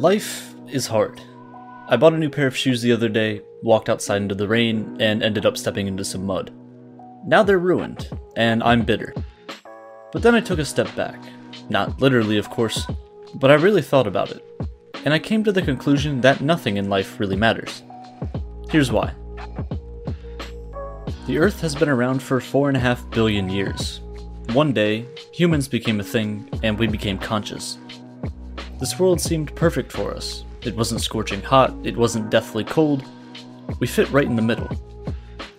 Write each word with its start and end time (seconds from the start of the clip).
Life 0.00 0.54
is 0.66 0.86
hard. 0.86 1.20
I 1.86 1.98
bought 1.98 2.14
a 2.14 2.18
new 2.18 2.30
pair 2.30 2.46
of 2.46 2.56
shoes 2.56 2.80
the 2.80 2.90
other 2.90 3.10
day, 3.10 3.42
walked 3.62 3.90
outside 3.90 4.22
into 4.22 4.34
the 4.34 4.48
rain, 4.48 4.96
and 4.98 5.22
ended 5.22 5.44
up 5.44 5.58
stepping 5.58 5.86
into 5.86 6.06
some 6.06 6.24
mud. 6.24 6.50
Now 7.26 7.42
they're 7.42 7.58
ruined, 7.58 8.08
and 8.34 8.62
I'm 8.62 8.80
bitter. 8.80 9.12
But 10.10 10.22
then 10.22 10.34
I 10.34 10.40
took 10.40 10.58
a 10.58 10.64
step 10.64 10.88
back. 10.96 11.22
Not 11.68 12.00
literally, 12.00 12.38
of 12.38 12.48
course, 12.48 12.86
but 13.34 13.50
I 13.50 13.56
really 13.56 13.82
thought 13.82 14.06
about 14.06 14.30
it. 14.30 14.42
And 15.04 15.12
I 15.12 15.18
came 15.18 15.44
to 15.44 15.52
the 15.52 15.60
conclusion 15.60 16.22
that 16.22 16.40
nothing 16.40 16.78
in 16.78 16.88
life 16.88 17.20
really 17.20 17.36
matters. 17.36 17.82
Here's 18.70 18.90
why. 18.90 19.12
The 21.26 21.36
Earth 21.36 21.60
has 21.60 21.74
been 21.74 21.90
around 21.90 22.22
for 22.22 22.40
4.5 22.40 23.10
billion 23.10 23.50
years. 23.50 24.00
One 24.54 24.72
day, 24.72 25.04
humans 25.34 25.68
became 25.68 26.00
a 26.00 26.04
thing, 26.04 26.48
and 26.62 26.78
we 26.78 26.86
became 26.86 27.18
conscious. 27.18 27.76
This 28.80 28.98
world 28.98 29.20
seemed 29.20 29.54
perfect 29.54 29.92
for 29.92 30.10
us. 30.10 30.44
It 30.62 30.74
wasn't 30.74 31.02
scorching 31.02 31.42
hot, 31.42 31.74
it 31.84 31.94
wasn't 31.94 32.30
deathly 32.30 32.64
cold. 32.64 33.04
We 33.78 33.86
fit 33.86 34.10
right 34.10 34.24
in 34.24 34.36
the 34.36 34.42
middle. 34.42 34.70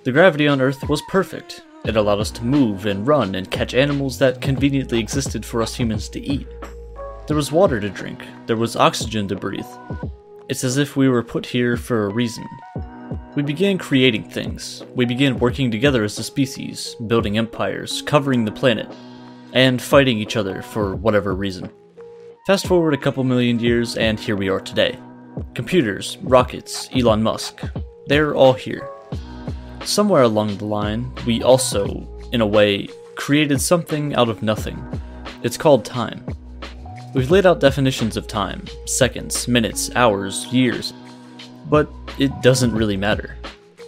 The 0.03 0.12
gravity 0.12 0.48
on 0.48 0.59
Earth 0.59 0.89
was 0.89 1.03
perfect. 1.07 1.62
It 1.85 1.95
allowed 1.95 2.20
us 2.20 2.31
to 2.31 2.43
move 2.43 2.88
and 2.88 3.05
run 3.05 3.35
and 3.35 3.52
catch 3.52 3.76
animals 3.76 4.17
that 4.17 4.41
conveniently 4.41 4.98
existed 4.98 5.45
for 5.45 5.62
us 5.62 5.76
humans 5.76 6.09
to 6.09 6.20
eat. 6.20 6.48
There 7.27 7.35
was 7.35 7.52
water 7.52 7.79
to 7.79 7.91
drink, 7.91 8.26
there 8.48 8.57
was 8.57 8.76
oxygen 8.76 9.27
to 9.27 9.35
breathe. 9.35 9.70
It's 10.49 10.63
as 10.63 10.77
if 10.77 10.95
we 10.95 11.07
were 11.07 11.21
put 11.21 11.45
here 11.45 11.77
for 11.77 12.05
a 12.05 12.13
reason. 12.13 12.48
We 13.35 13.43
began 13.43 13.77
creating 13.77 14.31
things. 14.31 14.84
We 14.95 15.05
began 15.05 15.38
working 15.38 15.70
together 15.70 16.03
as 16.03 16.17
a 16.17 16.23
species, 16.23 16.95
building 17.05 17.38
empires, 17.38 18.01
covering 18.01 18.45
the 18.45 18.51
planet, 18.51 18.91
and 19.53 19.79
fighting 19.79 20.17
each 20.17 20.35
other 20.35 20.63
for 20.63 20.95
whatever 20.95 21.35
reason. 21.35 21.70
Fast 22.48 22.66
forward 22.66 22.95
a 22.95 22.98
couple 22.98 23.23
million 23.23 23.59
years, 23.59 23.95
and 23.98 24.20
here 24.20 24.36
we 24.36 24.49
are 24.49 24.59
today. 24.59 24.98
Computers, 25.54 26.18
rockets, 26.23 26.90
Elon 26.91 27.22
Musk, 27.22 27.62
they're 28.07 28.34
all 28.34 28.54
here. 28.54 28.90
Somewhere 29.84 30.24
along 30.24 30.57
the 30.57 30.65
line, 30.65 31.13
we 31.27 31.43
also, 31.43 32.07
in 32.32 32.41
a 32.41 32.48
way, 32.48 32.90
created 33.15 33.62
something 33.62 34.15
out 34.15 34.27
of 34.27 34.41
nothing. 34.41 34.84
It's 35.43 35.55
called 35.55 35.85
time. 35.85 36.26
We've 37.13 37.30
laid 37.30 37.46
out 37.46 37.60
definitions 37.60 38.18
of 38.18 38.27
time 38.27 38.65
seconds, 38.85 39.48
minutes, 39.48 39.91
hours, 39.96 40.48
years 40.48 40.93
but 41.70 41.90
it 42.18 42.41
doesn't 42.41 42.74
really 42.74 42.98
matter. 42.98 43.37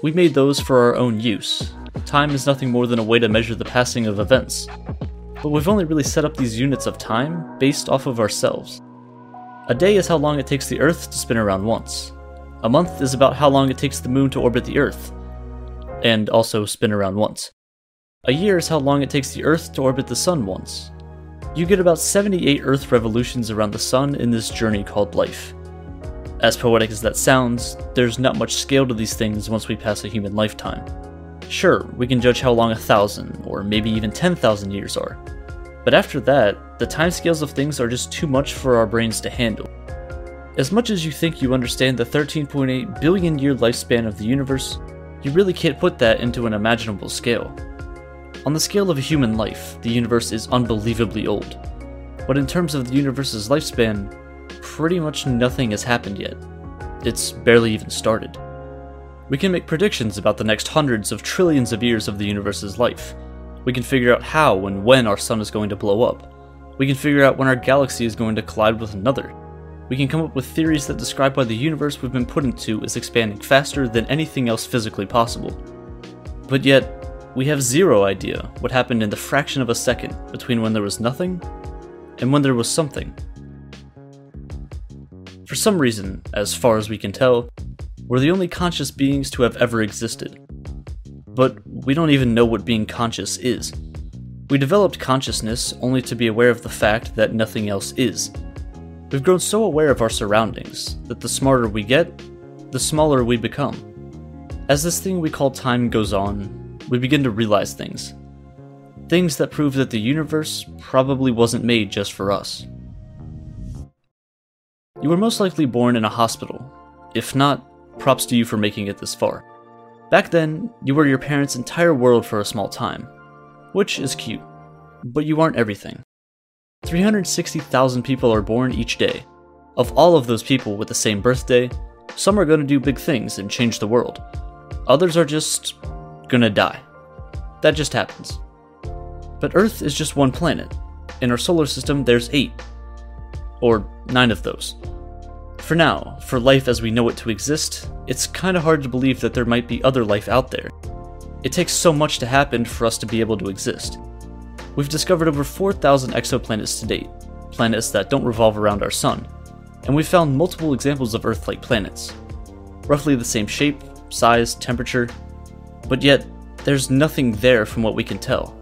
We 0.03 0.11
made 0.11 0.36
those 0.36 0.59
for 0.59 0.80
our 0.83 0.95
own 0.95 1.20
use. 1.20 1.73
Time 2.05 2.31
is 2.31 2.45
nothing 2.45 2.70
more 2.70 2.86
than 2.86 2.99
a 2.99 3.03
way 3.03 3.17
to 3.17 3.30
measure 3.30 3.55
the 3.55 3.66
passing 3.66 4.05
of 4.05 4.20
events 4.20 4.67
but 5.44 5.49
we've 5.49 5.67
only 5.67 5.83
really 5.83 6.03
set 6.03 6.23
up 6.23 6.38
these 6.38 6.58
units 6.58 6.88
of 6.88 6.97
time 6.97 7.59
based 7.59 7.89
off 7.89 8.08
of 8.08 8.22
ourselves. 8.22 8.81
A 9.67 9.75
day 9.75 9.97
is 9.97 10.08
how 10.08 10.16
long 10.16 10.39
it 10.39 10.47
takes 10.47 10.69
the 10.69 10.80
Earth 10.80 11.11
to 11.11 11.17
spin 11.17 11.36
around 11.36 11.66
once. 11.66 12.13
A 12.63 12.69
month 12.69 13.02
is 13.02 13.13
about 13.13 13.36
how 13.36 13.49
long 13.49 13.69
it 13.69 13.77
takes 13.77 13.99
the 13.99 14.08
Moon 14.08 14.30
to 14.30 14.39
orbit 14.39 14.64
the 14.64 14.80
Earth, 14.80 15.11
and 16.02 16.30
also 16.30 16.66
spin 16.66 16.94
around 16.94 17.16
once. 17.16 17.52
A 18.23 18.31
year 18.31 18.58
is 18.58 18.69
how 18.69 18.77
long 18.77 19.02
it 19.02 19.09
takes 19.09 19.33
the 19.33 19.44
Earth 19.44 19.73
to 19.73 19.81
orbit 19.81 20.08
the 20.08 20.16
Sun 20.16 20.45
once. 20.45 20.91
You 21.55 21.66
get 21.66 21.81
about 21.81 21.99
78 21.99 22.61
Earth 22.64 22.89
revolutions 22.94 23.52
around 23.52 23.71
the 23.71 23.80
Sun 23.80 24.16
in 24.16 24.31
this 24.31 24.49
journey 24.49 24.83
called 24.86 25.14
life. 25.14 25.53
As 26.39 26.55
poetic 26.55 26.89
as 26.89 27.02
that 27.02 27.17
sounds, 27.17 27.75
there's 27.95 28.17
not 28.17 28.38
much 28.38 28.55
scale 28.55 28.88
to 28.88 28.94
these 28.94 29.14
things 29.14 29.49
once 29.49 29.67
we 29.67 29.75
pass 29.75 30.05
a 30.05 30.08
human 30.08 30.36
lifetime. 30.36 30.86
Sure, 31.49 31.86
we 31.95 32.08
can 32.08 32.22
judge 32.22 32.41
how 32.41 32.52
long 32.52 32.72
a 32.72 32.75
thousand, 32.75 33.44
or 33.45 33.63
maybe 33.63 33.89
even 33.89 34.11
10,000 34.11 34.72
years 34.72 34.97
are. 34.97 35.17
But 35.83 35.94
after 35.94 36.19
that, 36.22 36.80
the 36.80 36.88
timescales 36.88 37.41
of 37.41 37.52
things 37.52 37.80
are 37.80 37.88
just 37.88 38.11
too 38.11 38.27
much 38.27 38.53
for 38.53 38.77
our 38.77 38.88
brains 38.88 39.19
to 39.22 39.30
handle. 39.30 39.69
As 40.58 40.71
much 40.71 40.89
as 40.89 41.05
you 41.05 41.11
think 41.11 41.41
you 41.41 41.53
understand 41.53 41.97
the 41.97 42.05
13.8 42.05 43.02
billion 43.02 43.39
year 43.39 43.55
lifespan 43.55 44.05
of 44.05 44.17
the 44.17 44.25
universe, 44.25 44.77
you 45.21 45.31
really 45.31 45.53
can't 45.53 45.80
put 45.80 45.97
that 45.99 46.19
into 46.19 46.45
an 46.45 46.53
imaginable 46.53 47.09
scale. 47.09 47.55
On 48.45 48.54
the 48.54 48.60
scale 48.60 48.92
of 48.92 48.98
a 48.98 49.02
human 49.02 49.36
life, 49.36 49.81
the 49.81 49.89
universe 49.89 50.31
is 50.31 50.48
unbelievably 50.49 51.27
old. 51.27 51.58
But 52.27 52.37
in 52.37 52.45
terms 52.45 52.75
of 52.75 52.87
the 52.87 52.95
universe's 52.95 53.49
lifespan, 53.49 54.14
pretty 54.61 54.99
much 54.99 55.25
nothing 55.25 55.71
has 55.71 55.83
happened 55.83 56.20
yet. 56.20 56.36
It's 57.04 57.31
barely 57.31 57.73
even 57.73 57.89
started. 57.89 58.37
We 59.30 59.38
can 59.38 59.52
make 59.52 59.66
predictions 59.66 60.17
about 60.17 60.38
the 60.38 60.44
next 60.44 60.67
hundreds 60.67 61.11
of 61.11 61.23
trillions 61.23 61.72
of 61.72 61.82
years 61.82 62.08
of 62.08 62.17
the 62.17 62.26
universe's 62.26 62.78
life. 62.78 63.16
We 63.64 63.72
can 63.72 63.84
figure 63.84 64.14
out 64.14 64.22
how 64.22 64.67
and 64.67 64.84
when 64.84 65.08
our 65.08 65.17
sun 65.17 65.39
is 65.39 65.50
going 65.50 65.70
to 65.70 65.76
blow 65.76 66.04
up. 66.04 66.34
We 66.78 66.88
can 66.88 66.95
figure 66.95 67.23
out 67.23 67.38
when 67.38 67.48
our 67.48 67.56
galaxy 67.56 68.06
is 68.06 68.16
going 68.16 68.36
to 68.36 68.42
collide 68.42 68.80
with 68.80 68.94
another. 68.94 69.34
We 69.89 69.95
can 69.95 70.08
come 70.08 70.22
up 70.22 70.36
with 70.36 70.45
theories 70.45 70.88
that 70.88 70.98
describe 70.98 71.38
why 71.38 71.45
the 71.45 71.56
universe 71.56 72.02
we've 72.02 72.11
been 72.11 72.26
put 72.26 72.44
into 72.44 72.82
is 72.82 72.98
expanding 72.98 73.39
faster 73.39 73.88
than 73.88 74.06
anything 74.08 74.50
else 74.50 74.66
physically 74.66 75.06
possible. 75.06 75.52
But 76.48 76.66
yet, 76.66 77.32
we 77.36 77.45
have 77.45 77.61
zero 77.61 78.04
idea 78.04 78.52
what 78.60 78.72
happened 78.72 79.02
in 79.02 79.10
the 79.10 79.16
fraction 79.16 79.61
of 79.61 79.70
a 79.70 79.76
second 79.76 80.16
between 80.32 80.61
when 80.61 80.73
there 80.73 80.84
was 80.84 81.00
nothing 81.00 81.42
and 82.20 82.32
when 82.32 82.42
there 82.42 82.55
was 82.55 82.70
something. 82.70 83.14
For 85.48 85.55
some 85.55 85.80
reason, 85.80 86.22
as 86.34 86.54
far 86.54 86.78
as 86.78 86.90
we 86.90 86.98
can 86.98 87.11
tell, 87.11 87.50
we're 88.08 88.19
the 88.19 88.31
only 88.31 88.47
conscious 88.47 88.91
beings 88.91 89.30
to 89.31 89.43
have 89.43 89.55
ever 89.58 89.81
existed. 89.81 90.39
But 91.27 91.58
we 91.65 91.93
don't 91.93 92.09
even 92.09 92.33
know 92.33 92.45
what 92.45 92.65
being 92.65 92.86
conscious 92.86 93.37
is. 93.37 93.73
We 94.49 94.58
developed 94.58 94.99
consciousness 94.99 95.73
only 95.81 96.02
to 96.03 96.15
be 96.15 96.27
aware 96.27 96.49
of 96.49 96.61
the 96.61 96.69
fact 96.69 97.15
that 97.15 97.33
nothing 97.33 97.69
else 97.69 97.93
is. 97.93 98.31
We've 99.09 99.23
grown 99.23 99.39
so 99.39 99.63
aware 99.63 99.89
of 99.89 100.02
our 100.02 100.09
surroundings 100.09 101.02
that 101.03 101.19
the 101.19 101.30
smarter 101.30 101.67
we 101.67 101.83
get, 101.83 102.21
the 102.71 102.80
smaller 102.80 103.23
we 103.23 103.37
become. 103.37 103.75
As 104.69 104.83
this 104.83 104.99
thing 104.99 105.19
we 105.19 105.30
call 105.30 105.52
time 105.52 105.89
goes 105.89 106.13
on, 106.13 106.80
we 106.89 106.97
begin 106.97 107.23
to 107.23 107.31
realize 107.31 107.73
things. 107.73 108.13
Things 109.09 109.37
that 109.37 109.52
prove 109.52 109.73
that 109.75 109.89
the 109.89 109.99
universe 109.99 110.65
probably 110.80 111.31
wasn't 111.31 111.63
made 111.63 111.92
just 111.92 112.13
for 112.13 112.31
us. 112.31 112.67
You 115.02 115.09
were 115.09 115.17
most 115.17 115.39
likely 115.39 115.65
born 115.65 115.95
in 115.95 116.05
a 116.05 116.09
hospital. 116.09 116.63
If 117.13 117.36
not, 117.36 117.73
props 117.99 118.26
to 118.27 118.36
you 118.36 118.45
for 118.45 118.58
making 118.58 118.87
it 118.87 118.98
this 118.98 119.15
far. 119.15 119.45
Back 120.09 120.30
then, 120.30 120.70
you 120.83 120.93
were 120.93 121.08
your 121.08 121.17
parents' 121.17 121.55
entire 121.55 121.93
world 121.93 122.26
for 122.26 122.39
a 122.39 122.45
small 122.45 122.70
time, 122.70 123.08
which 123.73 123.99
is 123.99 124.15
cute, 124.15 124.42
but 125.04 125.26
you 125.26 125.42
aren't 125.42 125.55
everything. 125.55 126.02
360,000 126.86 128.04
people 128.04 128.31
are 128.31 128.42
born 128.42 128.74
each 128.74 128.98
day. 128.98 129.25
Of 129.77 129.92
all 129.94 130.15
of 130.15 130.27
those 130.27 130.44
people 130.44 130.77
with 130.77 130.88
the 130.88 130.94
same 130.94 131.21
birthday, 131.21 131.69
some 132.15 132.39
are 132.39 132.45
gonna 132.45 132.63
do 132.63 132.80
big 132.80 133.00
things 133.00 133.39
and 133.39 133.50
change 133.50 133.80
the 133.80 133.88
world. 133.88 134.21
Others 134.88 135.18
are 135.18 135.25
just 135.25 135.75
gonna 136.27 136.50
die. 136.50 136.80
That 137.62 137.75
just 137.75 137.94
happens. 137.94 138.39
But 139.39 139.56
Earth 139.56 139.81
is 139.81 139.94
just 139.94 140.15
one 140.15 140.31
planet. 140.31 140.71
In 141.21 141.31
our 141.31 141.38
solar 141.38 141.65
system, 141.65 142.04
there's 142.04 142.30
eight. 142.33 142.51
Or 143.62 143.89
nine 144.07 144.30
of 144.30 144.44
those. 144.44 144.75
For 145.63 145.75
now, 145.75 146.18
for 146.19 146.41
life 146.41 146.68
as 146.68 146.81
we 146.81 146.91
know 146.91 147.07
it 147.07 147.15
to 147.18 147.29
exist, 147.29 147.89
it's 148.06 148.27
kinda 148.27 148.59
hard 148.59 148.83
to 148.83 148.89
believe 148.89 149.21
that 149.21 149.33
there 149.33 149.45
might 149.45 149.65
be 149.65 149.81
other 149.81 150.03
life 150.03 150.27
out 150.27 150.51
there. 150.51 150.69
It 151.41 151.53
takes 151.53 151.71
so 151.71 151.94
much 151.94 152.19
to 152.19 152.25
happen 152.25 152.65
for 152.65 152.85
us 152.85 152.97
to 152.97 153.06
be 153.06 153.21
able 153.21 153.38
to 153.38 153.47
exist. 153.47 153.97
We've 154.75 154.89
discovered 154.89 155.29
over 155.29 155.45
4,000 155.45 156.12
exoplanets 156.15 156.81
to 156.81 156.85
date, 156.85 157.09
planets 157.51 157.91
that 157.91 158.09
don't 158.09 158.25
revolve 158.25 158.57
around 158.57 158.83
our 158.83 158.91
sun, 158.91 159.25
and 159.85 159.95
we've 159.95 160.06
found 160.06 160.38
multiple 160.38 160.74
examples 160.74 161.13
of 161.13 161.25
Earth 161.25 161.47
like 161.47 161.62
planets. 161.62 162.12
Roughly 162.85 163.15
the 163.15 163.24
same 163.24 163.47
shape, 163.47 163.81
size, 164.09 164.56
temperature, 164.56 165.07
but 165.88 166.01
yet, 166.01 166.25
there's 166.65 166.89
nothing 166.89 167.31
there 167.31 167.65
from 167.65 167.83
what 167.83 167.95
we 167.95 168.03
can 168.03 168.19
tell. 168.19 168.53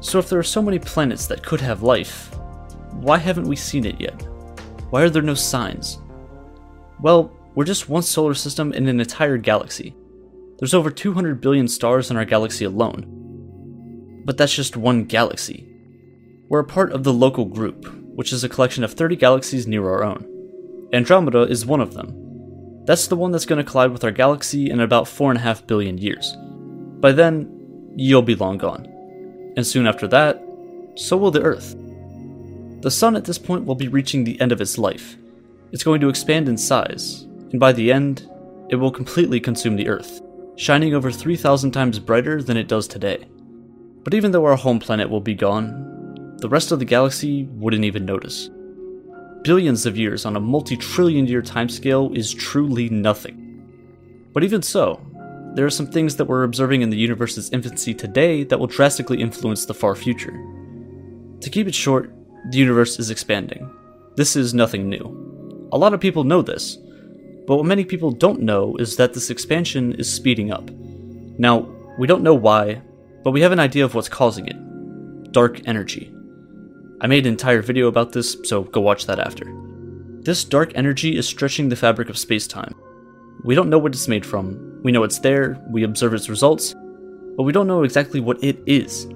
So, 0.00 0.18
if 0.18 0.28
there 0.28 0.38
are 0.38 0.42
so 0.42 0.60
many 0.60 0.78
planets 0.78 1.26
that 1.26 1.42
could 1.42 1.62
have 1.62 1.82
life, 1.82 2.34
why 3.00 3.16
haven't 3.16 3.48
we 3.48 3.56
seen 3.56 3.86
it 3.86 3.98
yet? 3.98 4.22
Why 4.92 5.00
are 5.00 5.08
there 5.08 5.22
no 5.22 5.32
signs? 5.32 6.02
Well, 7.00 7.34
we're 7.54 7.64
just 7.64 7.88
one 7.88 8.02
solar 8.02 8.34
system 8.34 8.74
in 8.74 8.88
an 8.88 9.00
entire 9.00 9.38
galaxy. 9.38 9.96
There's 10.58 10.74
over 10.74 10.90
200 10.90 11.40
billion 11.40 11.66
stars 11.66 12.10
in 12.10 12.18
our 12.18 12.26
galaxy 12.26 12.66
alone. 12.66 14.22
But 14.26 14.36
that's 14.36 14.54
just 14.54 14.76
one 14.76 15.04
galaxy. 15.04 15.66
We're 16.50 16.60
a 16.60 16.64
part 16.64 16.92
of 16.92 17.04
the 17.04 17.12
Local 17.14 17.46
Group, 17.46 17.86
which 18.14 18.34
is 18.34 18.44
a 18.44 18.50
collection 18.50 18.84
of 18.84 18.92
30 18.92 19.16
galaxies 19.16 19.66
near 19.66 19.88
our 19.88 20.04
own. 20.04 20.28
Andromeda 20.92 21.44
is 21.44 21.64
one 21.64 21.80
of 21.80 21.94
them. 21.94 22.84
That's 22.84 23.06
the 23.06 23.16
one 23.16 23.32
that's 23.32 23.46
going 23.46 23.64
to 23.64 23.70
collide 23.70 23.92
with 23.92 24.04
our 24.04 24.10
galaxy 24.10 24.68
in 24.68 24.78
about 24.78 25.06
4.5 25.06 25.66
billion 25.66 25.96
years. 25.96 26.36
By 27.00 27.12
then, 27.12 27.94
you'll 27.96 28.20
be 28.20 28.34
long 28.34 28.58
gone. 28.58 28.84
And 29.56 29.66
soon 29.66 29.86
after 29.86 30.06
that, 30.08 30.38
so 30.96 31.16
will 31.16 31.30
the 31.30 31.40
Earth. 31.40 31.76
The 32.82 32.90
Sun 32.90 33.14
at 33.14 33.24
this 33.24 33.38
point 33.38 33.64
will 33.64 33.76
be 33.76 33.86
reaching 33.86 34.24
the 34.24 34.40
end 34.40 34.50
of 34.50 34.60
its 34.60 34.76
life. 34.76 35.16
It's 35.70 35.84
going 35.84 36.00
to 36.00 36.08
expand 36.08 36.48
in 36.48 36.56
size, 36.56 37.22
and 37.52 37.60
by 37.60 37.72
the 37.72 37.92
end, 37.92 38.28
it 38.70 38.74
will 38.74 38.90
completely 38.90 39.38
consume 39.38 39.76
the 39.76 39.86
Earth, 39.86 40.20
shining 40.56 40.92
over 40.92 41.12
3,000 41.12 41.70
times 41.70 42.00
brighter 42.00 42.42
than 42.42 42.56
it 42.56 42.66
does 42.66 42.88
today. 42.88 43.24
But 44.02 44.14
even 44.14 44.32
though 44.32 44.44
our 44.44 44.56
home 44.56 44.80
planet 44.80 45.08
will 45.08 45.20
be 45.20 45.34
gone, 45.34 46.36
the 46.38 46.48
rest 46.48 46.72
of 46.72 46.80
the 46.80 46.84
galaxy 46.84 47.44
wouldn't 47.52 47.84
even 47.84 48.04
notice. 48.04 48.50
billions 49.44 49.86
of 49.86 49.96
years 49.96 50.26
on 50.26 50.34
a 50.34 50.40
multi 50.40 50.76
trillion 50.76 51.26
year 51.26 51.42
timescale 51.42 52.16
is 52.16 52.34
truly 52.34 52.88
nothing. 52.88 53.38
But 54.32 54.42
even 54.42 54.60
so, 54.60 55.00
there 55.54 55.66
are 55.66 55.70
some 55.70 55.86
things 55.86 56.16
that 56.16 56.24
we're 56.24 56.42
observing 56.42 56.82
in 56.82 56.90
the 56.90 56.96
universe's 56.96 57.50
infancy 57.50 57.94
today 57.94 58.42
that 58.42 58.58
will 58.58 58.66
drastically 58.66 59.20
influence 59.20 59.66
the 59.66 59.74
far 59.74 59.94
future. 59.94 60.32
To 61.40 61.50
keep 61.50 61.68
it 61.68 61.74
short, 61.74 62.12
the 62.50 62.58
universe 62.58 62.98
is 62.98 63.10
expanding. 63.10 63.70
This 64.16 64.36
is 64.36 64.54
nothing 64.54 64.88
new. 64.88 65.68
A 65.72 65.78
lot 65.78 65.94
of 65.94 66.00
people 66.00 66.24
know 66.24 66.42
this, 66.42 66.76
but 67.46 67.56
what 67.56 67.66
many 67.66 67.84
people 67.84 68.10
don't 68.10 68.40
know 68.40 68.76
is 68.76 68.96
that 68.96 69.14
this 69.14 69.30
expansion 69.30 69.94
is 69.94 70.12
speeding 70.12 70.52
up. 70.52 70.70
Now, 71.38 71.68
we 71.98 72.06
don't 72.06 72.22
know 72.22 72.34
why, 72.34 72.82
but 73.24 73.30
we 73.30 73.40
have 73.40 73.52
an 73.52 73.60
idea 73.60 73.84
of 73.84 73.94
what's 73.94 74.08
causing 74.08 74.46
it 74.46 74.56
dark 75.32 75.66
energy. 75.66 76.12
I 77.00 77.06
made 77.06 77.26
an 77.26 77.32
entire 77.32 77.62
video 77.62 77.88
about 77.88 78.12
this, 78.12 78.36
so 78.44 78.64
go 78.64 78.80
watch 78.80 79.06
that 79.06 79.18
after. 79.18 79.46
This 80.20 80.44
dark 80.44 80.72
energy 80.74 81.16
is 81.16 81.26
stretching 81.26 81.68
the 81.68 81.76
fabric 81.76 82.08
of 82.08 82.18
space 82.18 82.46
time. 82.46 82.74
We 83.44 83.54
don't 83.54 83.70
know 83.70 83.78
what 83.78 83.94
it's 83.94 84.08
made 84.08 84.24
from, 84.24 84.80
we 84.84 84.92
know 84.92 85.02
it's 85.02 85.18
there, 85.18 85.58
we 85.70 85.82
observe 85.82 86.14
its 86.14 86.28
results, 86.28 86.74
but 87.36 87.42
we 87.44 87.52
don't 87.52 87.66
know 87.66 87.82
exactly 87.82 88.20
what 88.20 88.44
it 88.44 88.62
is, 88.66 89.06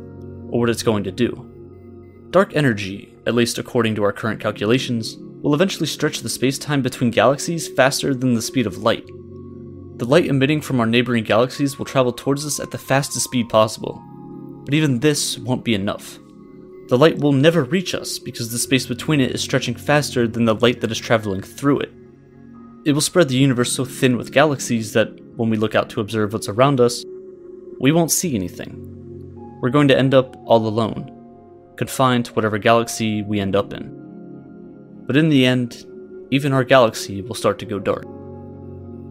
or 0.48 0.60
what 0.60 0.70
it's 0.70 0.82
going 0.82 1.04
to 1.04 1.12
do. 1.12 2.28
Dark 2.30 2.56
energy, 2.56 3.14
at 3.26 3.34
least 3.34 3.58
according 3.58 3.94
to 3.96 4.04
our 4.04 4.12
current 4.12 4.40
calculations, 4.40 5.16
will 5.42 5.54
eventually 5.54 5.86
stretch 5.86 6.20
the 6.20 6.28
space-time 6.28 6.82
between 6.82 7.10
galaxies 7.10 7.68
faster 7.68 8.14
than 8.14 8.34
the 8.34 8.42
speed 8.42 8.66
of 8.66 8.78
light. 8.78 9.06
The 9.96 10.04
light 10.04 10.26
emitting 10.26 10.60
from 10.60 10.80
our 10.80 10.86
neighboring 10.86 11.24
galaxies 11.24 11.78
will 11.78 11.86
travel 11.86 12.12
towards 12.12 12.44
us 12.44 12.60
at 12.60 12.70
the 12.70 12.78
fastest 12.78 13.24
speed 13.24 13.48
possible. 13.48 14.02
But 14.64 14.74
even 14.74 15.00
this 15.00 15.38
won't 15.38 15.64
be 15.64 15.74
enough. 15.74 16.18
The 16.88 16.98
light 16.98 17.18
will 17.18 17.32
never 17.32 17.64
reach 17.64 17.94
us 17.94 18.18
because 18.18 18.52
the 18.52 18.58
space 18.58 18.86
between 18.86 19.20
it 19.20 19.32
is 19.32 19.40
stretching 19.40 19.74
faster 19.74 20.28
than 20.28 20.44
the 20.44 20.54
light 20.54 20.80
that 20.80 20.90
is 20.90 20.98
traveling 20.98 21.42
through 21.42 21.80
it. 21.80 21.92
It 22.84 22.92
will 22.92 23.00
spread 23.00 23.28
the 23.28 23.36
universe 23.36 23.72
so 23.72 23.84
thin 23.84 24.16
with 24.16 24.32
galaxies 24.32 24.92
that 24.92 25.08
when 25.36 25.50
we 25.50 25.56
look 25.56 25.74
out 25.74 25.90
to 25.90 26.00
observe 26.00 26.32
what's 26.32 26.48
around 26.48 26.80
us, 26.80 27.04
we 27.80 27.90
won't 27.90 28.12
see 28.12 28.34
anything. 28.34 29.58
We're 29.60 29.70
going 29.70 29.88
to 29.88 29.98
end 29.98 30.14
up 30.14 30.36
all 30.44 30.66
alone, 30.66 31.10
confined 31.76 32.26
to 32.26 32.32
whatever 32.32 32.58
galaxy 32.58 33.22
we 33.22 33.40
end 33.40 33.56
up 33.56 33.72
in. 33.72 33.92
But 35.06 35.16
in 35.16 35.28
the 35.28 35.46
end, 35.46 35.84
even 36.30 36.52
our 36.52 36.64
galaxy 36.64 37.22
will 37.22 37.34
start 37.34 37.58
to 37.60 37.66
go 37.66 37.78
dark. 37.78 38.04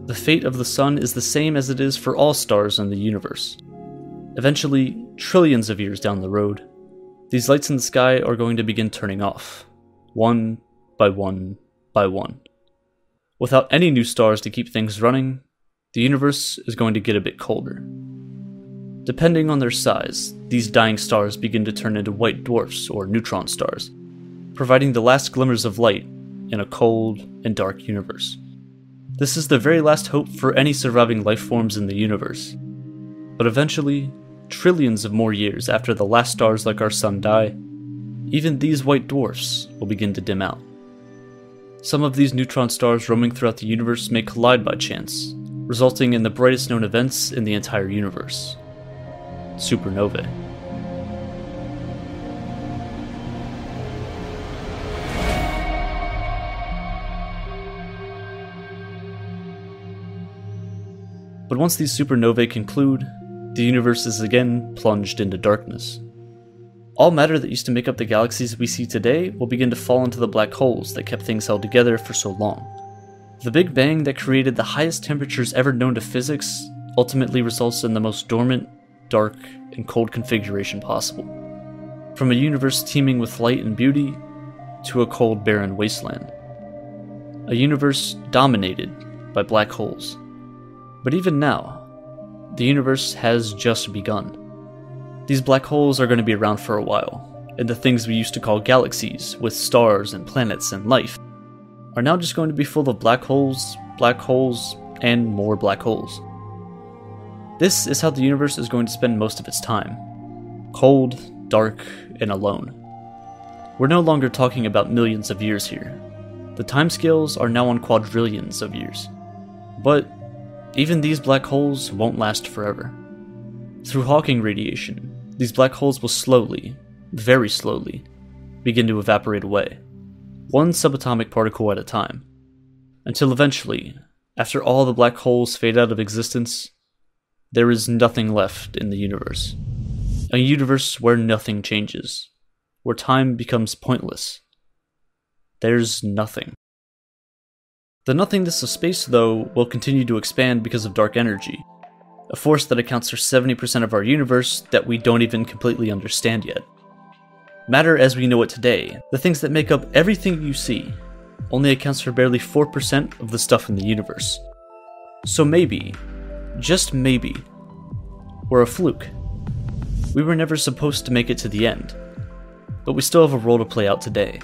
The 0.06 0.14
fate 0.14 0.44
of 0.44 0.56
the 0.56 0.64
sun 0.64 0.98
is 0.98 1.14
the 1.14 1.20
same 1.20 1.56
as 1.56 1.70
it 1.70 1.80
is 1.80 1.96
for 1.96 2.16
all 2.16 2.34
stars 2.34 2.78
in 2.78 2.90
the 2.90 2.96
universe. 2.96 3.56
Eventually, 4.36 4.96
trillions 5.16 5.70
of 5.70 5.80
years 5.80 5.98
down 5.98 6.20
the 6.20 6.28
road, 6.28 6.68
these 7.30 7.48
lights 7.48 7.70
in 7.70 7.76
the 7.76 7.82
sky 7.82 8.20
are 8.20 8.36
going 8.36 8.56
to 8.58 8.62
begin 8.62 8.90
turning 8.90 9.22
off, 9.22 9.64
one 10.12 10.58
by 10.98 11.08
one 11.08 11.56
by 11.92 12.06
one. 12.06 12.40
Without 13.38 13.72
any 13.72 13.90
new 13.90 14.04
stars 14.04 14.40
to 14.42 14.50
keep 14.50 14.68
things 14.68 15.02
running, 15.02 15.40
the 15.94 16.02
universe 16.02 16.58
is 16.66 16.74
going 16.74 16.94
to 16.94 17.00
get 17.00 17.16
a 17.16 17.20
bit 17.20 17.38
colder. 17.38 17.82
Depending 19.06 19.50
on 19.50 19.60
their 19.60 19.70
size, 19.70 20.34
these 20.48 20.68
dying 20.68 20.98
stars 20.98 21.36
begin 21.36 21.64
to 21.64 21.70
turn 21.70 21.96
into 21.96 22.10
white 22.10 22.42
dwarfs 22.42 22.90
or 22.90 23.06
neutron 23.06 23.46
stars, 23.46 23.92
providing 24.54 24.92
the 24.92 25.00
last 25.00 25.30
glimmers 25.30 25.64
of 25.64 25.78
light 25.78 26.02
in 26.48 26.58
a 26.58 26.66
cold 26.66 27.20
and 27.44 27.54
dark 27.54 27.86
universe. 27.86 28.36
This 29.16 29.36
is 29.36 29.46
the 29.46 29.60
very 29.60 29.80
last 29.80 30.08
hope 30.08 30.28
for 30.28 30.54
any 30.54 30.72
surviving 30.72 31.22
life 31.22 31.38
forms 31.38 31.76
in 31.76 31.86
the 31.86 31.94
universe. 31.94 32.56
But 33.38 33.46
eventually, 33.46 34.12
trillions 34.48 35.04
of 35.04 35.12
more 35.12 35.32
years 35.32 35.68
after 35.68 35.94
the 35.94 36.04
last 36.04 36.32
stars 36.32 36.66
like 36.66 36.80
our 36.80 36.90
sun 36.90 37.20
die, 37.20 37.54
even 38.26 38.58
these 38.58 38.84
white 38.84 39.06
dwarfs 39.06 39.68
will 39.78 39.86
begin 39.86 40.14
to 40.14 40.20
dim 40.20 40.42
out. 40.42 40.58
Some 41.80 42.02
of 42.02 42.16
these 42.16 42.34
neutron 42.34 42.70
stars 42.70 43.08
roaming 43.08 43.30
throughout 43.30 43.58
the 43.58 43.66
universe 43.66 44.10
may 44.10 44.22
collide 44.22 44.64
by 44.64 44.74
chance, 44.74 45.32
resulting 45.36 46.12
in 46.12 46.24
the 46.24 46.30
brightest 46.30 46.70
known 46.70 46.82
events 46.82 47.30
in 47.30 47.44
the 47.44 47.54
entire 47.54 47.88
universe 47.88 48.56
supernovae. 49.56 50.26
But 61.48 61.58
once 61.58 61.76
these 61.76 61.96
supernovae 61.96 62.50
conclude, 62.50 63.06
the 63.54 63.62
universe 63.62 64.04
is 64.04 64.20
again 64.20 64.74
plunged 64.74 65.20
into 65.20 65.38
darkness. 65.38 66.00
All 66.96 67.10
matter 67.10 67.38
that 67.38 67.50
used 67.50 67.66
to 67.66 67.72
make 67.72 67.88
up 67.88 67.98
the 67.98 68.04
galaxies 68.04 68.58
we 68.58 68.66
see 68.66 68.86
today 68.86 69.30
will 69.30 69.46
begin 69.46 69.70
to 69.70 69.76
fall 69.76 70.04
into 70.04 70.18
the 70.18 70.26
black 70.26 70.52
holes 70.52 70.94
that 70.94 71.06
kept 71.06 71.22
things 71.22 71.46
held 71.46 71.62
together 71.62 71.98
for 71.98 72.14
so 72.14 72.32
long. 72.32 72.66
The 73.44 73.50
Big 73.50 73.74
Bang 73.74 74.04
that 74.04 74.16
created 74.16 74.56
the 74.56 74.62
highest 74.62 75.04
temperatures 75.04 75.52
ever 75.52 75.72
known 75.72 75.94
to 75.94 76.00
physics 76.00 76.64
ultimately 76.98 77.42
results 77.42 77.84
in 77.84 77.94
the 77.94 78.00
most 78.00 78.28
dormant, 78.28 78.68
dark, 79.08 79.36
and 79.72 79.86
cold 79.86 80.12
configuration 80.12 80.80
possible. 80.80 81.24
From 82.16 82.30
a 82.30 82.34
universe 82.34 82.82
teeming 82.82 83.18
with 83.18 83.40
light 83.40 83.64
and 83.64 83.76
beauty 83.76 84.16
to 84.86 85.02
a 85.02 85.06
cold, 85.06 85.44
barren 85.44 85.76
wasteland. 85.76 86.32
A 87.48 87.54
universe 87.54 88.14
dominated 88.30 88.90
by 89.32 89.42
black 89.42 89.70
holes. 89.70 90.16
But 91.04 91.14
even 91.14 91.38
now, 91.38 91.86
the 92.56 92.64
universe 92.64 93.12
has 93.14 93.52
just 93.54 93.92
begun. 93.92 94.42
These 95.26 95.42
black 95.42 95.64
holes 95.64 96.00
are 96.00 96.06
going 96.06 96.18
to 96.18 96.24
be 96.24 96.34
around 96.34 96.58
for 96.58 96.76
a 96.76 96.82
while, 96.82 97.54
and 97.58 97.68
the 97.68 97.74
things 97.74 98.06
we 98.06 98.14
used 98.14 98.34
to 98.34 98.40
call 98.40 98.60
galaxies, 98.60 99.36
with 99.36 99.54
stars 99.54 100.14
and 100.14 100.26
planets 100.26 100.72
and 100.72 100.88
life, 100.88 101.18
are 101.96 102.02
now 102.02 102.16
just 102.16 102.36
going 102.36 102.48
to 102.48 102.54
be 102.54 102.64
full 102.64 102.88
of 102.88 102.98
black 102.98 103.22
holes, 103.22 103.76
black 103.98 104.18
holes, 104.18 104.76
and 105.00 105.26
more 105.26 105.56
black 105.56 105.82
holes. 105.82 106.20
This 107.58 107.86
is 107.86 108.00
how 108.00 108.10
the 108.10 108.22
universe 108.22 108.58
is 108.58 108.68
going 108.68 108.86
to 108.86 108.92
spend 108.92 109.18
most 109.18 109.40
of 109.40 109.48
its 109.48 109.60
time 109.60 109.96
cold, 110.72 111.48
dark, 111.48 111.80
and 112.20 112.30
alone. 112.30 112.74
We're 113.78 113.86
no 113.86 114.00
longer 114.00 114.28
talking 114.28 114.66
about 114.66 114.90
millions 114.90 115.30
of 115.30 115.40
years 115.40 115.66
here. 115.66 115.98
The 116.56 116.64
timescales 116.64 117.40
are 117.40 117.48
now 117.48 117.68
on 117.68 117.78
quadrillions 117.78 118.60
of 118.60 118.74
years. 118.74 119.08
But 119.82 120.10
even 120.74 121.00
these 121.00 121.20
black 121.20 121.46
holes 121.46 121.92
won't 121.92 122.18
last 122.18 122.48
forever. 122.48 122.92
Through 123.86 124.02
Hawking 124.02 124.42
radiation, 124.42 125.14
these 125.38 125.52
black 125.52 125.72
holes 125.72 126.02
will 126.02 126.08
slowly, 126.10 126.76
very 127.12 127.48
slowly, 127.48 128.04
begin 128.62 128.86
to 128.88 128.98
evaporate 128.98 129.44
away, 129.44 129.78
one 130.48 130.70
subatomic 130.70 131.30
particle 131.30 131.70
at 131.72 131.78
a 131.78 131.84
time, 131.84 132.24
until 133.04 133.32
eventually, 133.32 133.96
after 134.36 134.62
all 134.62 134.84
the 134.84 134.92
black 134.92 135.16
holes 135.16 135.56
fade 135.56 135.78
out 135.78 135.92
of 135.92 136.00
existence, 136.00 136.70
there 137.52 137.70
is 137.70 137.88
nothing 137.88 138.32
left 138.32 138.76
in 138.76 138.90
the 138.90 138.96
universe. 138.96 139.54
A 140.32 140.38
universe 140.38 141.00
where 141.00 141.16
nothing 141.16 141.62
changes, 141.62 142.30
where 142.82 142.96
time 142.96 143.36
becomes 143.36 143.74
pointless. 143.74 144.40
There's 145.60 146.02
nothing. 146.02 146.54
The 148.06 148.14
nothingness 148.14 148.62
of 148.62 148.68
space, 148.68 149.04
though, 149.04 149.50
will 149.54 149.66
continue 149.66 150.04
to 150.04 150.16
expand 150.16 150.62
because 150.62 150.84
of 150.84 150.94
dark 150.94 151.16
energy, 151.16 151.64
a 152.30 152.36
force 152.36 152.66
that 152.66 152.78
accounts 152.78 153.10
for 153.10 153.16
70% 153.16 153.82
of 153.82 153.94
our 153.94 154.02
universe 154.02 154.60
that 154.70 154.86
we 154.86 154.98
don't 154.98 155.22
even 155.22 155.44
completely 155.44 155.90
understand 155.90 156.44
yet. 156.44 156.62
Matter 157.68 157.98
as 157.98 158.14
we 158.14 158.28
know 158.28 158.42
it 158.42 158.48
today, 158.48 158.96
the 159.10 159.18
things 159.18 159.40
that 159.40 159.50
make 159.50 159.70
up 159.72 159.88
everything 159.94 160.40
you 160.40 160.52
see, 160.52 160.92
only 161.50 161.70
accounts 161.70 162.00
for 162.00 162.12
barely 162.12 162.38
4% 162.38 163.20
of 163.20 163.30
the 163.30 163.38
stuff 163.38 163.68
in 163.68 163.74
the 163.74 163.84
universe. 163.84 164.38
So 165.24 165.44
maybe, 165.44 165.92
just 166.58 166.94
maybe, 166.94 167.36
we're 168.48 168.62
a 168.62 168.66
fluke. 168.66 169.06
We 170.14 170.22
were 170.22 170.36
never 170.36 170.56
supposed 170.56 171.04
to 171.06 171.12
make 171.12 171.30
it 171.30 171.38
to 171.38 171.48
the 171.48 171.66
end, 171.66 171.94
but 172.84 172.94
we 172.94 173.02
still 173.02 173.26
have 173.26 173.34
a 173.34 173.44
role 173.44 173.58
to 173.58 173.64
play 173.64 173.88
out 173.88 174.00
today. 174.00 174.40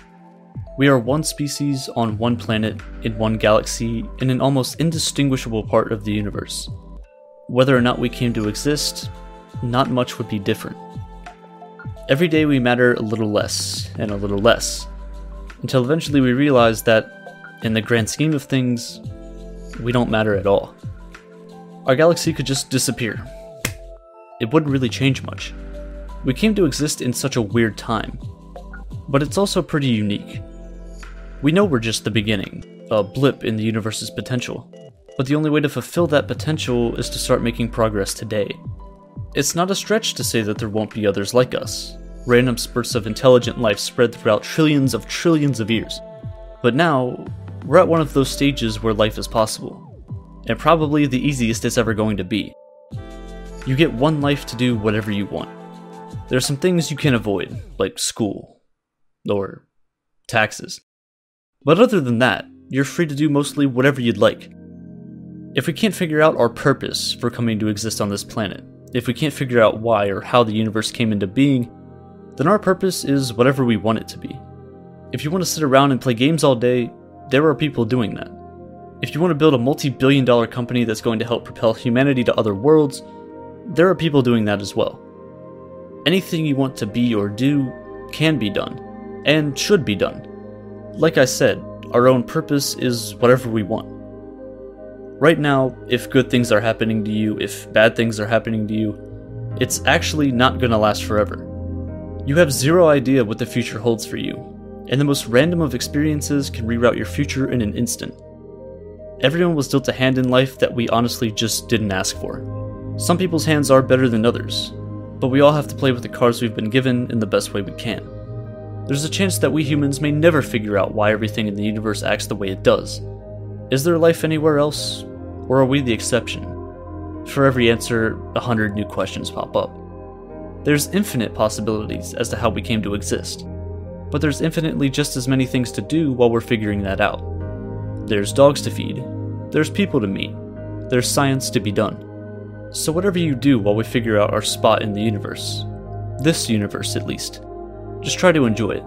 We 0.79 0.89
are 0.89 0.99
one 0.99 1.23
species 1.23 1.89
on 1.97 2.19
one 2.19 2.37
planet, 2.37 2.81
in 3.03 3.17
one 3.19 3.37
galaxy, 3.37 4.09
in 4.21 4.31
an 4.31 4.41
almost 4.41 4.81
indistinguishable 4.81 5.65
part 5.65 5.93
of 5.93 6.05
the 6.05 6.13
universe. 6.13 6.69
Whether 7.49 7.77
or 7.77 7.83
not 7.83 7.99
we 7.99 8.09
came 8.09 8.33
to 8.35 8.49
exist, 8.49 9.11
not 9.63 9.91
much 9.91 10.19
would 10.19 10.29
be 10.29 10.39
different. 10.39 10.77
Every 12.09 12.29
day 12.29 12.47
we 12.47 12.59
matter 12.59 12.95
a 12.95 13.03
little 13.03 13.31
less 13.31 13.91
and 13.99 14.11
a 14.11 14.17
little 14.17 14.39
less, 14.39 14.87
until 15.63 15.85
eventually 15.85 16.21
we 16.21 16.33
realize 16.33 16.83
that, 16.83 17.59
in 17.63 17.75
the 17.75 17.81
grand 17.81 18.11
scheme 18.11 18.35
of 18.35 18.43
things, 18.43 19.01
we 19.81 19.93
don't 19.93 20.11
matter 20.11 20.35
at 20.35 20.47
all. 20.47 20.75
Our 21.87 21.97
galaxy 21.97 22.33
could 22.33 22.47
just 22.47 22.71
disappear. 22.71 23.27
It 24.41 24.53
wouldn't 24.53 24.71
really 24.71 24.89
change 24.89 25.25
much. 25.25 25.53
We 26.25 26.33
came 26.33 26.55
to 26.55 26.65
exist 26.65 27.03
in 27.03 27.13
such 27.13 27.35
a 27.35 27.43
weird 27.43 27.77
time, 27.77 28.19
but 29.09 29.21
it's 29.21 29.37
also 29.37 29.63
pretty 29.63 29.89
unique. 29.89 30.41
We 31.43 31.51
know 31.51 31.65
we're 31.65 31.81
just 31.81 32.05
the 32.05 32.11
beginning, 32.11 32.87
a 32.93 33.03
blip 33.03 33.43
in 33.43 33.57
the 33.57 33.65
universe's 33.65 34.11
potential. 34.11 34.71
But 35.17 35.27
the 35.27 35.35
only 35.35 35.51
way 35.51 35.61
to 35.61 35.69
fulfill 35.69 36.07
that 36.09 36.29
potential 36.29 36.95
is 36.97 37.11
to 37.11 37.19
start 37.19 37.43
making 37.43 37.71
progress 37.71 38.15
today. 38.15 38.49
It's 39.35 39.57
not 39.57 39.71
a 39.71 39.75
stretch 39.75 40.15
to 40.15 40.25
say 40.25 40.43
that 40.43 40.59
there 40.59 40.69
won't 40.69 40.95
be 40.95 41.05
others 41.05 41.35
like 41.35 41.53
us, 41.53 41.97
random 42.29 42.59
spurts 42.59 42.95
of 42.95 43.09
intelligent 43.09 43.61
life 43.61 43.81
spread 43.81 44.15
throughout 44.15 44.45
trillions 44.45 44.95
of 44.95 45.09
trillions 45.09 45.59
of 45.59 45.71
years. 45.71 46.01
But 46.63 46.77
now, 46.77 47.27
we're 47.67 47.79
at 47.79 47.89
one 47.89 48.01
of 48.01 48.13
those 48.13 48.31
stages 48.31 48.83
where 48.83 48.95
life 48.95 49.19
is 49.19 49.27
possible, 49.27 49.92
and 50.49 50.59
probably 50.59 51.07
the 51.07 51.21
easiest 51.27 51.65
it's 51.65 51.79
ever 51.79 51.95
going 51.95 52.17
to 52.17 52.25
be. 52.25 52.55
You 53.67 53.77
get 53.77 53.93
one 53.93 54.21
life 54.21 54.45
to 54.47 54.57
do 54.57 54.77
whatever 54.77 55.11
you 55.11 55.27
want. 55.27 55.51
There 56.29 56.37
are 56.37 56.41
some 56.41 56.57
things 56.57 56.91
you 56.91 56.97
can 56.97 57.15
avoid, 57.15 57.63
like 57.79 57.99
school, 57.99 58.61
or 59.29 59.67
taxes. 60.29 60.81
But 61.65 61.79
other 61.79 62.01
than 62.01 62.19
that, 62.19 62.47
you're 62.69 62.85
free 62.85 63.07
to 63.07 63.15
do 63.15 63.29
mostly 63.29 63.67
whatever 63.67 64.01
you'd 64.01 64.19
like. 64.19 64.51
If 65.55 65.67
we 65.67 65.73
can't 65.75 65.95
figure 65.95 66.23
out 66.23 66.37
our 66.37 66.49
purpose 66.49 67.13
for 67.13 67.31
coming 67.31 67.59
to 67.59 67.69
exist 67.69 68.01
on 68.01 68.09
this 68.09 68.25
planet, 68.25 68.65
if 68.95 69.07
we 69.07 69.15
can't 69.15 69.33
figure 69.33 69.61
out 69.61 69.81
why 69.81 70.07
or 70.07 70.21
how 70.21 70.43
the 70.43 70.55
universe 70.55 70.91
came 70.91 71.13
into 71.13 71.27
being, 71.27 71.71
then 72.37 72.49
our 72.49 72.59
purpose 72.59 73.05
is 73.05 73.33
whatever 73.33 73.65
we 73.65 73.77
want 73.77 73.99
it 73.99 74.09
to 74.09 74.19
be. 74.19 74.39
If 75.13 75.25
you 75.25 75.31
want 75.31 75.43
to 75.45 75.51
sit 75.51 75.63
around 75.63 75.93
and 75.93 76.01
play 76.01 76.15
games 76.15 76.43
all 76.43 76.57
day, 76.57 76.91
there 77.29 77.47
are 77.47 77.55
people 77.55 77.85
doing 77.85 78.15
that. 78.15 78.31
If 79.03 79.17
you 79.17 79.21
want 79.21 79.33
to 79.33 79.37
build 79.37 79.55
a 79.55 79.59
multi 79.59 79.89
billion 79.89 80.25
dollar 80.25 80.47
company 80.47 80.85
that's 80.85 81.01
going 81.01 81.19
to 81.19 81.25
help 81.25 81.45
propel 81.45 81.75
humanity 81.75 82.23
to 82.23 82.35
other 82.37 82.55
worlds, 82.55 83.03
there 83.67 83.89
are 83.89 83.97
people 83.97 84.23
doing 84.23 84.45
that 84.45 84.61
as 84.61 84.77
well. 84.77 85.01
Anything 86.07 86.47
you 86.47 86.55
want 86.55 86.77
to 86.77 86.87
be 86.87 87.13
or 87.13 87.29
do 87.29 87.73
can 88.13 88.39
be 88.39 88.49
done, 88.49 88.79
and 89.27 89.59
should 89.59 89.85
be 89.85 89.97
done. 89.97 90.29
Like 90.95 91.19
I 91.19 91.25
said, 91.25 91.61
our 91.91 92.07
own 92.07 92.23
purpose 92.23 92.75
is 92.77 93.17
whatever 93.17 93.49
we 93.49 93.65
want. 93.65 93.89
Right 95.21 95.39
now, 95.39 95.77
if 95.89 96.09
good 96.09 96.31
things 96.31 96.53
are 96.53 96.61
happening 96.61 97.05
to 97.05 97.11
you, 97.11 97.37
if 97.41 97.73
bad 97.73 97.97
things 97.97 98.21
are 98.21 98.27
happening 98.27 98.69
to 98.69 98.75
you, 98.75 99.57
it's 99.61 99.85
actually 99.85 100.31
not 100.31 100.61
gonna 100.61 100.79
last 100.79 101.05
forever. 101.05 101.45
You 102.25 102.37
have 102.37 102.53
zero 102.53 102.87
idea 102.87 103.25
what 103.25 103.39
the 103.39 103.47
future 103.47 103.81
holds 103.81 104.07
for 104.07 104.17
you, 104.17 104.37
and 104.89 105.01
the 105.01 105.05
most 105.05 105.27
random 105.27 105.61
of 105.61 105.75
experiences 105.75 106.51
can 106.51 106.69
reroute 106.69 106.97
your 106.97 107.07
future 107.07 107.51
in 107.51 107.63
an 107.63 107.75
instant. 107.75 108.15
Everyone 109.23 109.55
was 109.55 109.69
dealt 109.69 109.87
a 109.87 109.93
hand 109.93 110.19
in 110.19 110.31
life 110.31 110.59
that 110.59 110.75
we 110.75 110.89
honestly 110.89 111.31
just 111.31 111.69
didn't 111.69 111.93
ask 111.93 112.17
for. 112.17 112.45
Some 112.97 113.17
people's 113.17 113.45
hands 113.45 113.71
are 113.71 113.81
better 113.81 114.09
than 114.09 114.27
others, 114.27 114.73
but 115.21 115.29
we 115.29 115.41
all 115.41 115.53
have 115.53 115.69
to 115.69 115.77
play 115.77 115.93
with 115.93 116.03
the 116.03 116.09
cards 116.09 116.43
we've 116.43 116.57
been 116.57 116.71
given 116.71 117.09
in 117.09 117.21
the 117.21 117.27
best 117.27 117.55
way 117.55 117.63
we 117.63 117.71
can. 117.75 118.05
There's 118.89 119.05
a 119.05 119.09
chance 119.09 119.39
that 119.39 119.53
we 119.53 119.63
humans 119.63 120.01
may 120.01 120.11
never 120.11 120.43
figure 120.43 120.77
out 120.77 120.93
why 120.93 121.13
everything 121.13 121.47
in 121.47 121.55
the 121.55 121.63
universe 121.63 122.03
acts 122.03 122.27
the 122.27 122.35
way 122.35 122.49
it 122.49 122.65
does. 122.65 123.01
Is 123.71 123.85
there 123.85 123.97
life 123.97 124.25
anywhere 124.25 124.59
else? 124.59 125.05
Or 125.47 125.61
are 125.61 125.67
we 125.67 125.81
the 125.83 125.93
exception? 125.93 126.43
For 127.27 127.45
every 127.45 127.71
answer, 127.71 128.21
a 128.35 128.41
hundred 128.41 128.75
new 128.75 128.85
questions 128.85 129.31
pop 129.31 129.57
up. 129.57 129.71
There's 130.65 130.89
infinite 130.89 131.33
possibilities 131.33 132.13
as 132.15 132.29
to 132.31 132.37
how 132.37 132.49
we 132.51 132.61
came 132.61 132.83
to 132.83 132.95
exist, 132.95 133.47
but 134.11 134.21
there's 134.21 134.41
infinitely 134.41 134.91
just 134.91 135.17
as 135.17 135.29
many 135.29 135.47
things 135.47 135.71
to 135.73 135.81
do 135.81 136.13
while 136.13 136.29
we're 136.29 136.41
figuring 136.41 136.83
that 136.83 137.01
out. 137.01 137.32
There's 138.07 138.33
dogs 138.33 138.63
to 138.63 138.71
feed, 138.71 139.03
there's 139.51 139.71
people 139.71 140.01
to 140.01 140.07
meet, 140.07 140.35
there's 140.91 141.11
science 141.11 141.51
to 141.51 141.61
be 141.61 141.73
done. 141.73 142.69
So, 142.73 142.91
whatever 142.91 143.19
you 143.19 143.35
do 143.35 143.59
while 143.59 143.75
we 143.75 143.85
figure 143.85 144.19
out 144.19 144.33
our 144.33 144.43
spot 144.43 144.83
in 144.83 144.93
the 144.93 145.03
universe, 145.03 145.65
this 146.21 146.49
universe 146.49 146.97
at 146.97 147.07
least, 147.07 147.43
just 148.01 148.19
try 148.19 148.33
to 148.33 148.47
enjoy 148.47 148.73
it. 148.73 148.85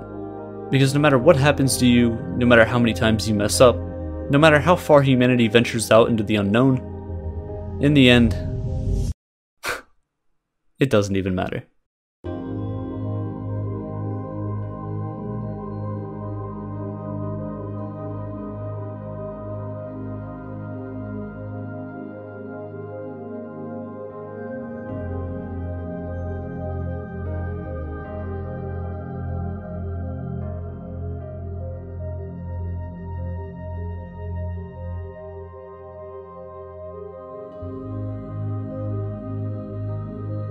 Because 0.70 0.94
no 0.94 1.00
matter 1.00 1.18
what 1.18 1.36
happens 1.36 1.78
to 1.78 1.86
you, 1.86 2.16
no 2.38 2.46
matter 2.46 2.66
how 2.66 2.80
many 2.80 2.94
times 2.94 3.30
you 3.30 3.36
mess 3.36 3.62
up, 3.62 3.76
no 3.76 4.38
matter 4.40 4.60
how 4.60 4.76
far 4.76 5.02
humanity 5.02 5.48
ventures 5.48 5.92
out 5.92 6.10
into 6.10 6.24
the 6.24 6.36
unknown, 6.36 6.78
in 7.82 7.94
the 7.94 8.10
end, 8.10 8.34
it 10.80 10.90
doesn't 10.90 11.16
even 11.16 11.36
matter. 11.36 11.64